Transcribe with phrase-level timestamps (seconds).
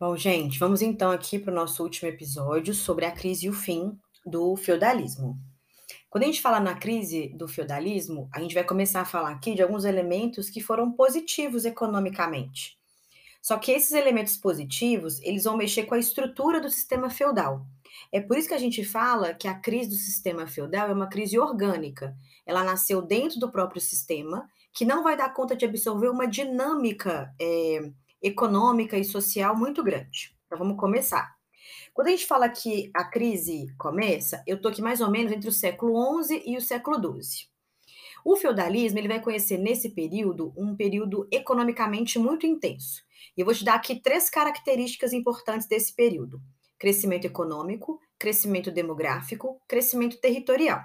[0.00, 3.52] Bom, gente, vamos então aqui para o nosso último episódio sobre a crise e o
[3.52, 3.92] fim
[4.24, 5.38] do feudalismo.
[6.08, 9.54] Quando a gente fala na crise do feudalismo, a gente vai começar a falar aqui
[9.54, 12.78] de alguns elementos que foram positivos economicamente.
[13.42, 17.66] Só que esses elementos positivos, eles vão mexer com a estrutura do sistema feudal.
[18.10, 21.08] É por isso que a gente fala que a crise do sistema feudal é uma
[21.08, 22.16] crise orgânica.
[22.46, 27.34] Ela nasceu dentro do próprio sistema, que não vai dar conta de absorver uma dinâmica
[27.38, 27.92] é,
[28.22, 30.36] econômica e social muito grande.
[30.46, 31.34] Então vamos começar.
[31.92, 35.48] Quando a gente fala que a crise começa, eu estou aqui mais ou menos entre
[35.48, 37.48] o século XI e o século XII.
[38.24, 43.02] O feudalismo ele vai conhecer nesse período um período economicamente muito intenso.
[43.36, 46.40] E eu vou te dar aqui três características importantes desse período:
[46.78, 50.82] crescimento econômico, crescimento demográfico, crescimento territorial.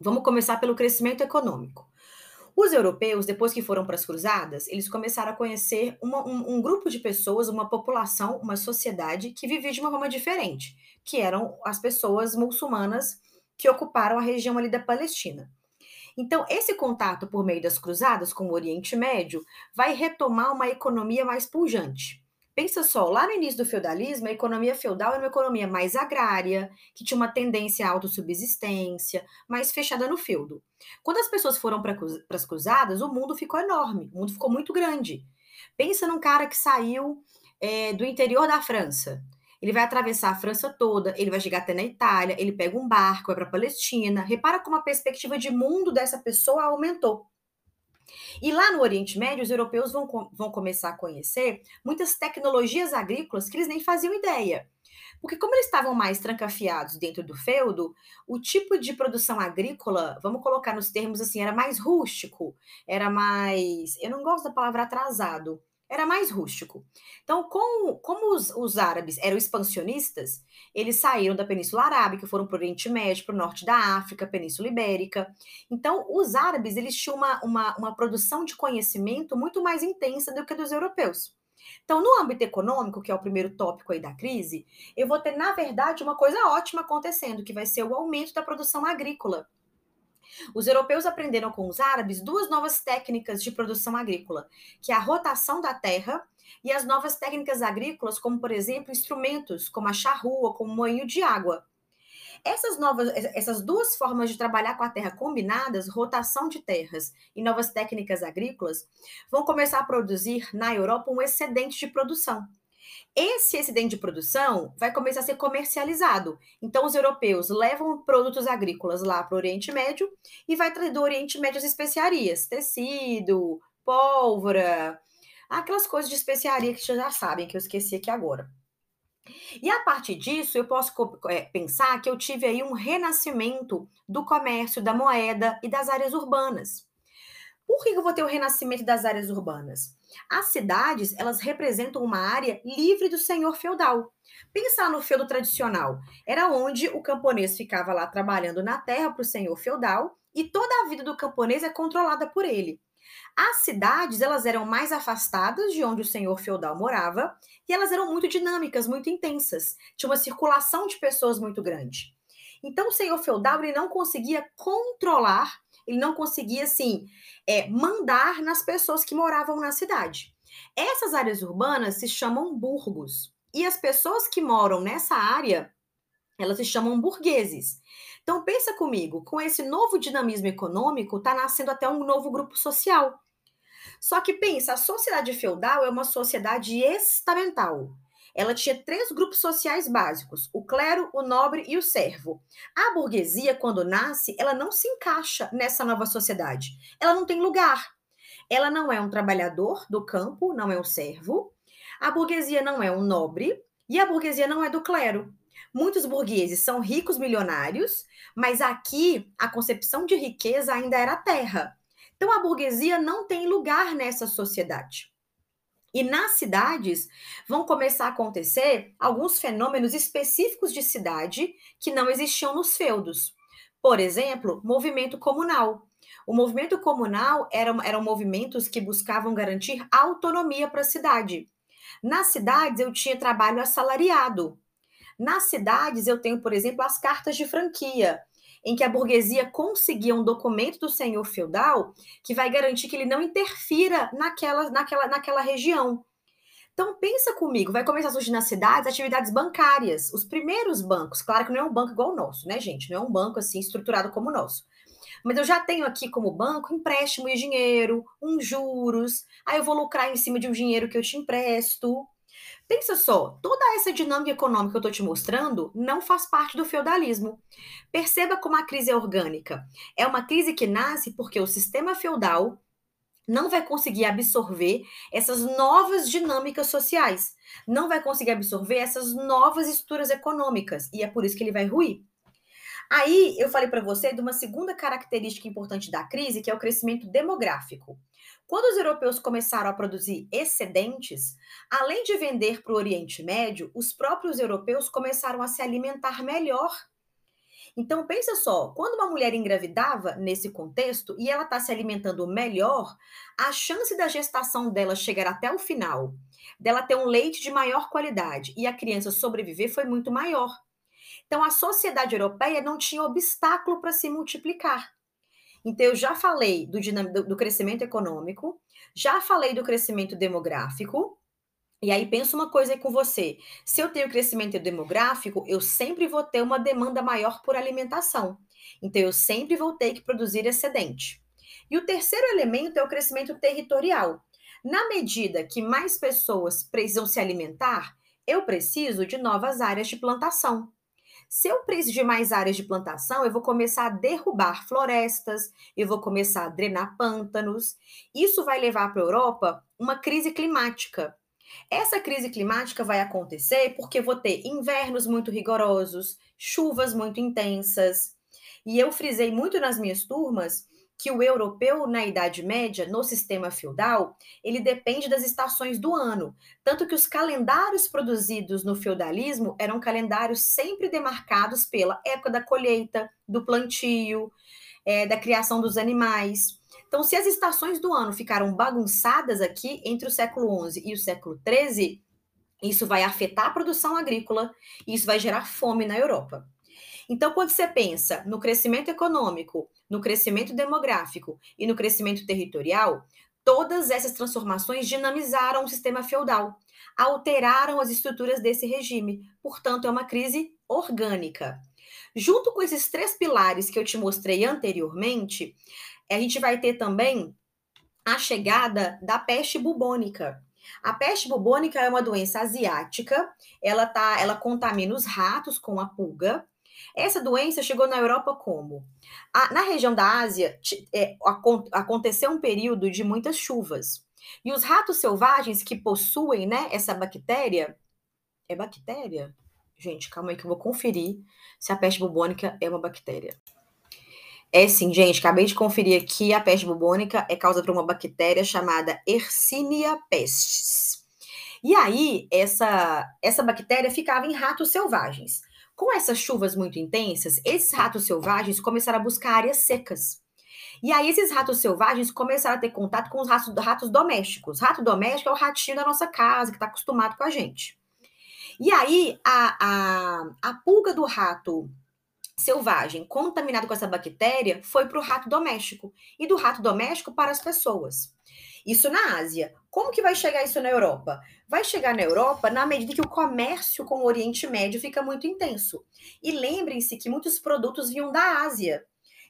[0.00, 1.90] Vamos começar pelo crescimento econômico.
[2.56, 6.62] Os europeus, depois que foram para as cruzadas, eles começaram a conhecer uma, um, um,
[6.62, 11.58] grupo de pessoas, uma população, uma sociedade que vivia de uma forma diferente, que eram
[11.66, 13.20] as pessoas muçulmanas
[13.58, 15.50] que ocuparam a região ali da Palestina.
[16.16, 21.26] Então, esse contato por meio das cruzadas com o Oriente Médio vai retomar uma economia
[21.26, 22.24] mais pujante.
[22.56, 26.70] Pensa só, lá no início do feudalismo, a economia feudal era uma economia mais agrária,
[26.94, 30.62] que tinha uma tendência à autossubsistência, mais fechada no feudo.
[31.02, 31.94] Quando as pessoas foram para
[32.30, 35.22] as cruzadas, o mundo ficou enorme, o mundo ficou muito grande.
[35.76, 37.22] Pensa num cara que saiu
[37.60, 39.22] é, do interior da França.
[39.60, 42.88] Ele vai atravessar a França toda, ele vai chegar até na Itália, ele pega um
[42.88, 44.22] barco, vai para a Palestina.
[44.22, 47.26] Repara como a perspectiva de mundo dessa pessoa aumentou.
[48.42, 53.48] E lá no Oriente Médio, os europeus vão, vão começar a conhecer muitas tecnologias agrícolas
[53.48, 54.68] que eles nem faziam ideia.
[55.20, 57.94] Porque, como eles estavam mais trancafiados dentro do feudo,
[58.26, 62.54] o tipo de produção agrícola, vamos colocar nos termos assim, era mais rústico,
[62.86, 63.96] era mais.
[64.00, 66.84] Eu não gosto da palavra atrasado, era mais rústico.
[67.22, 70.42] Então, com, como os, os, árabes eram expansionistas,
[70.74, 74.26] eles saíram da Península Arábica, foram para o Oriente Médio, para o norte da África,
[74.26, 75.32] Península Ibérica.
[75.70, 80.44] Então, os árabes eles tinham uma, uma, uma produção de conhecimento muito mais intensa do
[80.44, 81.34] que a dos europeus.
[81.84, 85.36] Então, no âmbito econômico, que é o primeiro tópico aí da crise, eu vou ter,
[85.36, 89.48] na verdade, uma coisa ótima acontecendo, que vai ser o aumento da produção agrícola.
[90.54, 94.48] Os europeus aprenderam com os árabes duas novas técnicas de produção agrícola,
[94.82, 96.26] que é a rotação da terra
[96.62, 101.22] e as novas técnicas agrícolas, como por exemplo instrumentos como a charrua, como moinho de
[101.22, 101.64] água.
[102.44, 107.42] Essas novas, essas duas formas de trabalhar com a terra combinadas, rotação de terras e
[107.42, 108.86] novas técnicas agrícolas,
[109.30, 112.46] vão começar a produzir na Europa um excedente de produção.
[113.14, 116.38] Esse excedente de produção vai começar a ser comercializado.
[116.60, 120.08] Então, os europeus levam produtos agrícolas lá para o Oriente Médio
[120.48, 125.00] e vai trazer do Oriente Médio as especiarias, tecido, pólvora,
[125.48, 128.50] aquelas coisas de especiaria que vocês já sabem, que eu esqueci aqui agora.
[129.60, 130.92] E a partir disso, eu posso
[131.28, 136.12] é, pensar que eu tive aí um renascimento do comércio, da moeda e das áreas
[136.12, 136.85] urbanas.
[137.66, 139.96] Por que eu vou ter o renascimento das áreas urbanas?
[140.30, 144.12] As cidades, elas representam uma área livre do senhor feudal.
[144.52, 149.24] Pensar no feudo tradicional, era onde o camponês ficava lá trabalhando na terra para o
[149.24, 152.80] senhor feudal e toda a vida do camponês é controlada por ele.
[153.36, 157.36] As cidades, elas eram mais afastadas de onde o senhor feudal morava
[157.68, 159.76] e elas eram muito dinâmicas, muito intensas.
[159.96, 162.14] Tinha uma circulação de pessoas muito grande.
[162.62, 167.06] Então, o senhor feudal ele não conseguia controlar ele não conseguia, assim,
[167.46, 170.34] é, mandar nas pessoas que moravam na cidade.
[170.74, 173.32] Essas áreas urbanas se chamam burgos.
[173.54, 175.72] E as pessoas que moram nessa área,
[176.38, 177.80] elas se chamam burgueses.
[178.22, 183.18] Então, pensa comigo, com esse novo dinamismo econômico, está nascendo até um novo grupo social.
[184.00, 187.96] Só que pensa, a sociedade feudal é uma sociedade estamental
[188.36, 192.42] ela tinha três grupos sociais básicos: o clero, o nobre e o servo.
[192.76, 196.72] A burguesia, quando nasce, ela não se encaixa nessa nova sociedade.
[197.00, 197.96] Ela não tem lugar.
[198.50, 201.52] Ela não é um trabalhador do campo, não é um servo.
[201.98, 205.34] A burguesia não é um nobre e a burguesia não é do clero.
[205.74, 211.76] Muitos burgueses são ricos milionários, mas aqui a concepção de riqueza ainda era terra.
[212.16, 215.12] Então a burguesia não tem lugar nessa sociedade.
[215.96, 217.08] E nas cidades
[217.48, 223.34] vão começar a acontecer alguns fenômenos específicos de cidade que não existiam nos feudos.
[223.80, 225.88] Por exemplo, movimento comunal.
[226.26, 231.48] O movimento comunal eram, eram movimentos que buscavam garantir autonomia para a cidade.
[232.02, 234.60] Nas cidades, eu tinha trabalho assalariado.
[235.18, 238.20] Nas cidades, eu tenho, por exemplo, as cartas de franquia
[238.66, 243.06] em que a burguesia conseguia um documento do senhor feudal que vai garantir que ele
[243.06, 246.04] não interfira naquela, naquela, naquela região.
[246.72, 250.12] Então pensa comigo, vai começar a surgir nas cidades atividades bancárias.
[250.12, 252.90] Os primeiros bancos, claro que não é um banco igual o nosso, né, gente?
[252.90, 254.64] Não é um banco assim estruturado como o nosso.
[255.24, 259.76] Mas eu já tenho aqui como banco empréstimo e dinheiro, uns juros, aí eu vou
[259.76, 262.04] lucrar em cima de um dinheiro que eu te empresto.
[262.68, 266.64] Pensa só, toda essa dinâmica econômica que eu estou te mostrando não faz parte do
[266.64, 267.40] feudalismo.
[267.92, 269.64] Perceba como a crise é orgânica.
[269.96, 272.60] É uma crise que nasce porque o sistema feudal
[273.26, 277.34] não vai conseguir absorver essas novas dinâmicas sociais,
[277.66, 281.66] não vai conseguir absorver essas novas estruturas econômicas, e é por isso que ele vai
[281.66, 282.04] ruir.
[282.90, 286.58] Aí eu falei para você de uma segunda característica importante da crise, que é o
[286.58, 287.98] crescimento demográfico.
[288.46, 291.36] Quando os europeus começaram a produzir excedentes,
[291.70, 296.70] além de vender para o Oriente Médio, os próprios europeus começaram a se alimentar melhor.
[297.76, 302.96] Então, pensa só, quando uma mulher engravidava nesse contexto e ela está se alimentando melhor,
[303.38, 306.14] a chance da gestação dela chegar até o final,
[306.58, 310.65] dela ter um leite de maior qualidade e a criança sobreviver foi muito maior.
[311.26, 314.90] Então, a sociedade europeia não tinha obstáculo para se multiplicar.
[315.64, 316.78] Então, eu já falei do,
[317.24, 318.60] do crescimento econômico,
[318.94, 321.18] já falei do crescimento demográfico,
[321.82, 323.38] e aí pensa uma coisa aí com você.
[323.64, 328.38] Se eu tenho crescimento demográfico, eu sempre vou ter uma demanda maior por alimentação.
[328.82, 331.22] Então eu sempre vou ter que produzir excedente.
[331.70, 334.24] E o terceiro elemento é o crescimento territorial.
[334.64, 337.94] Na medida que mais pessoas precisam se alimentar,
[338.26, 340.72] eu preciso de novas áreas de plantação.
[341.28, 345.86] Se eu preciso de mais áreas de plantação, eu vou começar a derrubar florestas, eu
[345.86, 347.76] vou começar a drenar pântanos.
[348.14, 351.16] Isso vai levar para a Europa uma crise climática.
[351.70, 358.16] Essa crise climática vai acontecer porque eu vou ter invernos muito rigorosos, chuvas muito intensas.
[358.64, 360.66] E eu frisei muito nas minhas turmas
[360.98, 366.34] que o europeu na Idade Média, no sistema feudal, ele depende das estações do ano.
[366.64, 373.10] Tanto que os calendários produzidos no feudalismo eram calendários sempre demarcados pela época da colheita,
[373.28, 374.32] do plantio,
[374.84, 376.60] é, da criação dos animais.
[376.88, 380.98] Então, se as estações do ano ficaram bagunçadas aqui entre o século XI e o
[380.98, 382.02] século XIII,
[382.62, 384.50] isso vai afetar a produção agrícola
[384.86, 386.48] e isso vai gerar fome na Europa.
[387.08, 393.04] Então, quando você pensa no crescimento econômico, no crescimento demográfico e no crescimento territorial,
[393.44, 396.58] todas essas transformações dinamizaram o sistema feudal,
[396.96, 399.22] alteraram as estruturas desse regime.
[399.42, 401.60] Portanto, é uma crise orgânica.
[402.14, 405.54] Junto com esses três pilares que eu te mostrei anteriormente,
[406.10, 407.36] a gente vai ter também
[408.04, 410.42] a chegada da peste bubônica.
[410.82, 413.28] A peste bubônica é uma doença asiática,
[413.62, 416.44] ela tá, ela contamina os ratos com a pulga,
[416.94, 418.84] essa doença chegou na Europa como?
[419.32, 420.58] A, na região da Ásia,
[420.92, 421.16] é,
[421.72, 424.04] aconteceu um período de muitas chuvas.
[424.44, 427.76] E os ratos selvagens que possuem né, essa bactéria.
[428.48, 429.34] É bactéria?
[429.78, 431.18] Gente, calma aí que eu vou conferir
[431.58, 433.36] se a peste bubônica é uma bactéria.
[434.52, 436.32] É sim, gente, acabei de conferir aqui.
[436.32, 441.04] A peste bubônica é causada por uma bactéria chamada Yersinia pestis.
[441.62, 445.42] E aí, essa, essa bactéria ficava em ratos selvagens.
[445.76, 450.22] Com essas chuvas muito intensas, esses ratos selvagens começaram a buscar áreas secas.
[450.82, 454.60] E aí, esses ratos selvagens começaram a ter contato com os ratos, ratos domésticos.
[454.60, 457.78] Rato doméstico é o ratinho da nossa casa, que está acostumado com a gente.
[458.58, 461.70] E aí, a, a, a pulga do rato
[462.38, 467.30] selvagem contaminado com essa bactéria foi para o rato doméstico e do rato doméstico para
[467.30, 468.15] as pessoas.
[468.66, 469.54] Isso na Ásia.
[469.70, 471.20] Como que vai chegar isso na Europa?
[471.48, 475.26] Vai chegar na Europa na medida que o comércio com o Oriente Médio fica muito
[475.26, 475.84] intenso.
[476.22, 478.84] E lembrem-se que muitos produtos vinham da Ásia.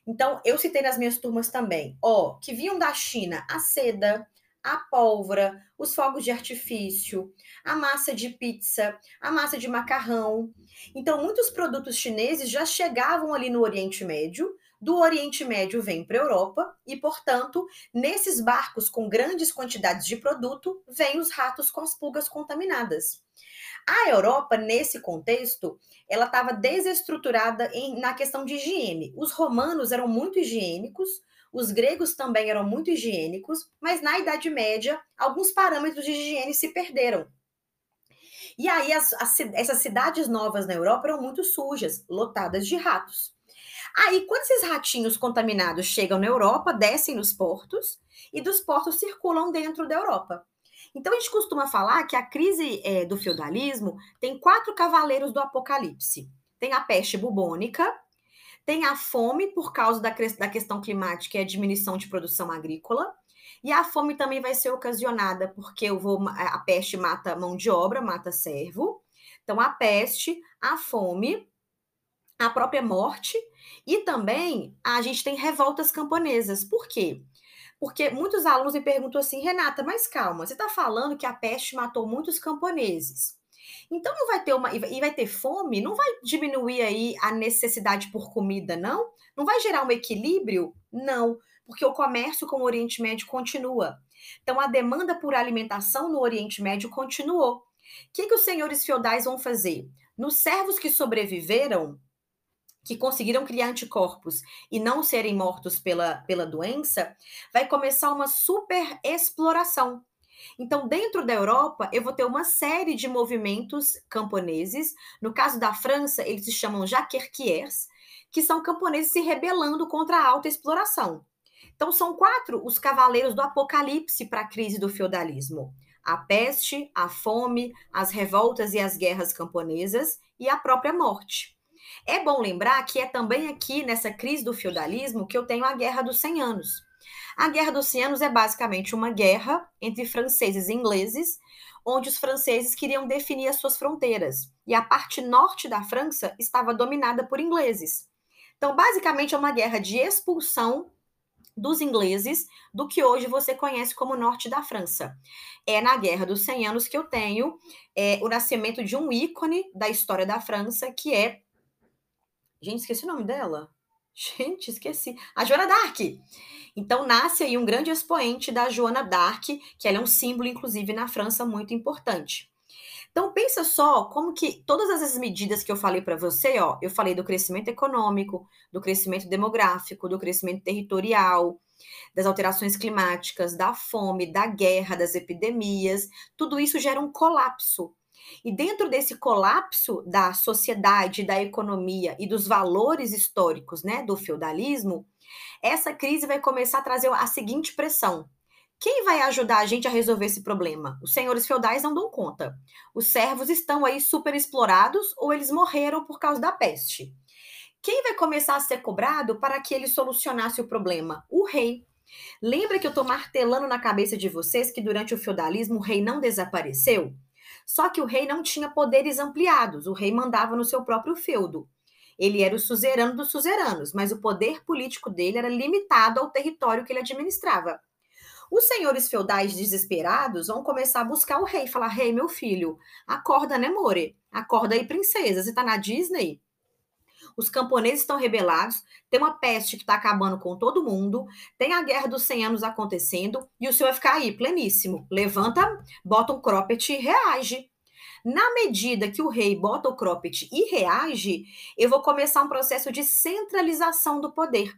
[0.06, 4.26] Então, eu citei nas minhas turmas também, ó, que vinham da China a seda,
[4.62, 7.32] a pólvora, os fogos de artifício,
[7.64, 10.52] a massa de pizza, a massa de macarrão.
[10.94, 16.18] Então, muitos produtos chineses já chegavam ali no Oriente Médio, do Oriente Médio vem para
[16.18, 21.80] a Europa e, portanto, nesses barcos com grandes quantidades de produto, vêm os ratos com
[21.80, 23.22] as pulgas contaminadas.
[23.88, 25.78] A Europa, nesse contexto,
[26.08, 29.14] ela estava desestruturada em, na questão de higiene.
[29.16, 31.08] Os romanos eram muito higiênicos,
[31.52, 36.68] os gregos também eram muito higiênicos, mas na Idade Média, alguns parâmetros de higiene se
[36.68, 37.26] perderam.
[38.58, 43.35] E aí, as, as, essas cidades novas na Europa eram muito sujas, lotadas de ratos.
[43.96, 47.98] Aí, quando esses ratinhos contaminados chegam na Europa, descem nos portos
[48.32, 50.44] e dos portos circulam dentro da Europa.
[50.94, 55.40] Então, a gente costuma falar que a crise é, do feudalismo tem quatro cavaleiros do
[55.40, 57.90] apocalipse: tem a peste bubônica,
[58.66, 63.14] tem a fome por causa da, da questão climática e a diminuição de produção agrícola.
[63.64, 67.70] E a fome também vai ser ocasionada porque eu vou a peste mata mão de
[67.70, 69.02] obra, mata servo.
[69.42, 71.48] Então a peste, a fome,
[72.38, 73.36] a própria morte
[73.86, 76.64] e também a gente tem revoltas camponesas.
[76.64, 77.22] Por quê?
[77.78, 81.76] Porque muitos alunos me perguntam assim, Renata, mas calma, você está falando que a peste
[81.76, 83.36] matou muitos camponeses.
[83.90, 88.10] Então não vai ter uma e vai ter fome, não vai diminuir aí a necessidade
[88.10, 89.10] por comida, não?
[89.36, 90.74] Não vai gerar um equilíbrio?
[90.92, 93.98] Não, porque o comércio com o Oriente Médio continua.
[94.42, 97.56] Então a demanda por alimentação no Oriente Médio continuou.
[97.56, 97.62] O
[98.12, 99.88] que, que os senhores feudais vão fazer?
[100.16, 102.00] Nos servos que sobreviveram,
[102.86, 107.14] que conseguiram criar anticorpos e não serem mortos pela, pela doença,
[107.52, 110.04] vai começar uma super exploração.
[110.56, 114.94] Então, dentro da Europa, eu vou ter uma série de movimentos camponeses.
[115.20, 117.88] No caso da França, eles se chamam jaquerquiers,
[118.30, 121.24] que são camponeses se rebelando contra a alta exploração.
[121.74, 125.74] Então, são quatro os cavaleiros do apocalipse para a crise do feudalismo:
[126.04, 131.55] a peste, a fome, as revoltas e as guerras camponesas e a própria morte.
[132.06, 135.74] É bom lembrar que é também aqui nessa crise do feudalismo que eu tenho a
[135.74, 136.68] Guerra dos 100 Anos.
[137.36, 141.38] A Guerra dos 100 Anos é basicamente uma guerra entre franceses e ingleses,
[141.84, 146.74] onde os franceses queriam definir as suas fronteiras, e a parte norte da França estava
[146.74, 148.08] dominada por ingleses.
[148.56, 150.90] Então, basicamente, é uma guerra de expulsão
[151.56, 155.16] dos ingleses do que hoje você conhece como norte da França.
[155.66, 157.58] É na Guerra dos 100 Anos que eu tenho
[157.96, 161.40] é, o nascimento de um ícone da história da França, que é
[162.60, 163.70] Gente, esqueci o nome dela.
[164.14, 165.14] Gente, esqueci.
[165.34, 166.20] A Joana d'Arc.
[166.74, 170.92] Então nasce aí um grande expoente da Joana d'Arc, que ela é um símbolo, inclusive,
[170.92, 172.50] na França muito importante.
[173.10, 176.90] Então pensa só como que todas essas medidas que eu falei para você, ó, eu
[176.90, 181.58] falei do crescimento econômico, do crescimento demográfico, do crescimento territorial,
[182.14, 187.94] das alterações climáticas, da fome, da guerra, das epidemias, tudo isso gera um colapso
[188.44, 195.06] e dentro desse colapso da sociedade, da economia e dos valores históricos né, do feudalismo,
[195.62, 198.28] essa crise vai começar a trazer a seguinte pressão.
[198.78, 200.98] Quem vai ajudar a gente a resolver esse problema?
[201.02, 202.54] Os senhores feudais não dão conta.
[202.94, 207.12] Os servos estão aí super explorados ou eles morreram por causa da peste.
[207.82, 211.24] Quem vai começar a ser cobrado para que ele solucionasse o problema?
[211.30, 211.86] O rei.
[212.42, 216.02] Lembra que eu estou martelando na cabeça de vocês que durante o feudalismo o rei
[216.02, 217.14] não desapareceu?
[217.66, 221.68] Só que o rei não tinha poderes ampliados, o rei mandava no seu próprio feudo.
[222.18, 226.84] Ele era o suzerano dos suzeranos, mas o poder político dele era limitado ao território
[226.84, 227.78] que ele administrava.
[228.50, 233.58] Os senhores feudais desesperados vão começar a buscar o rei, falar: "Rei, meu filho, acorda,
[233.58, 234.16] né, more?
[234.32, 236.40] Acorda aí, princesa, você tá na Disney?"
[237.36, 241.24] Os camponeses estão rebelados, tem uma peste que está acabando com todo mundo,
[241.58, 245.06] tem a guerra dos 100 anos acontecendo, e o senhor vai ficar aí, pleníssimo.
[245.10, 247.70] Levanta, bota um cropped e reage.
[248.24, 251.44] Na medida que o rei bota o cropped e reage,
[251.78, 254.72] eu vou começar um processo de centralização do poder.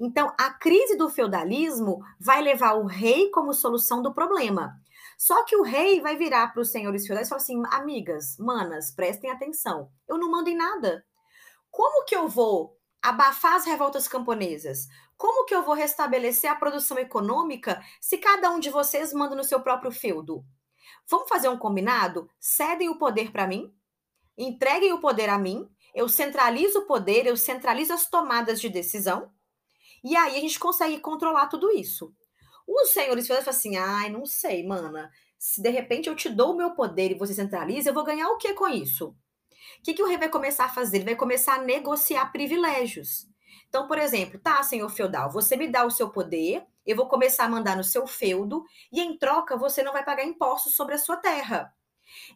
[0.00, 4.74] Então, a crise do feudalismo vai levar o rei como solução do problema.
[5.16, 8.90] Só que o rei vai virar para os senhores feudais e falar assim: amigas, manas,
[8.90, 9.90] prestem atenção.
[10.08, 11.04] Eu não mando em nada.
[11.70, 14.88] Como que eu vou abafar as revoltas camponesas?
[15.16, 19.44] Como que eu vou restabelecer a produção econômica se cada um de vocês manda no
[19.44, 20.44] seu próprio feudo?
[21.08, 22.28] Vamos fazer um combinado?
[22.38, 23.74] Cedem o poder para mim,
[24.36, 29.30] entreguem o poder a mim, eu centralizo o poder, eu centralizo as tomadas de decisão,
[30.02, 32.14] e aí a gente consegue controlar tudo isso.
[32.66, 35.10] Os senhores falam assim: ai, não sei, mana.
[35.38, 38.28] Se de repente eu te dou o meu poder e você centraliza, eu vou ganhar
[38.28, 39.14] o que com isso?
[39.78, 40.98] O que, que o rei vai começar a fazer?
[40.98, 43.28] Ele vai começar a negociar privilégios.
[43.68, 47.44] Então, por exemplo, tá, senhor feudal, você me dá o seu poder, eu vou começar
[47.44, 50.98] a mandar no seu feudo, e em troca você não vai pagar impostos sobre a
[50.98, 51.72] sua terra.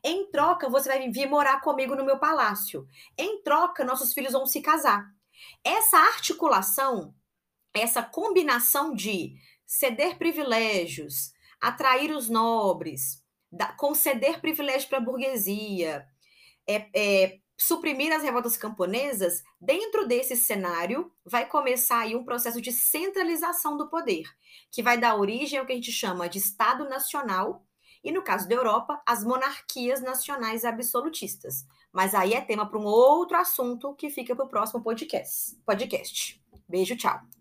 [0.02, 2.86] Em troca, você vai vir morar comigo no meu palácio.
[3.18, 5.10] Em troca, nossos filhos vão se casar.
[5.64, 7.14] Essa articulação,
[7.74, 9.34] essa combinação de
[9.66, 13.22] ceder privilégios, atrair os nobres,
[13.76, 16.06] conceder privilégio para a burguesia,
[16.66, 22.72] é, é, suprimir as revoltas camponesas, dentro desse cenário vai começar aí um processo de
[22.72, 24.24] centralização do poder,
[24.70, 27.64] que vai dar origem ao que a gente chama de Estado Nacional
[28.02, 31.64] e, no caso da Europa, as monarquias nacionais absolutistas.
[31.92, 35.56] Mas aí é tema para um outro assunto que fica para o próximo podcast.
[35.64, 36.42] podcast.
[36.68, 37.24] Beijo, tchau.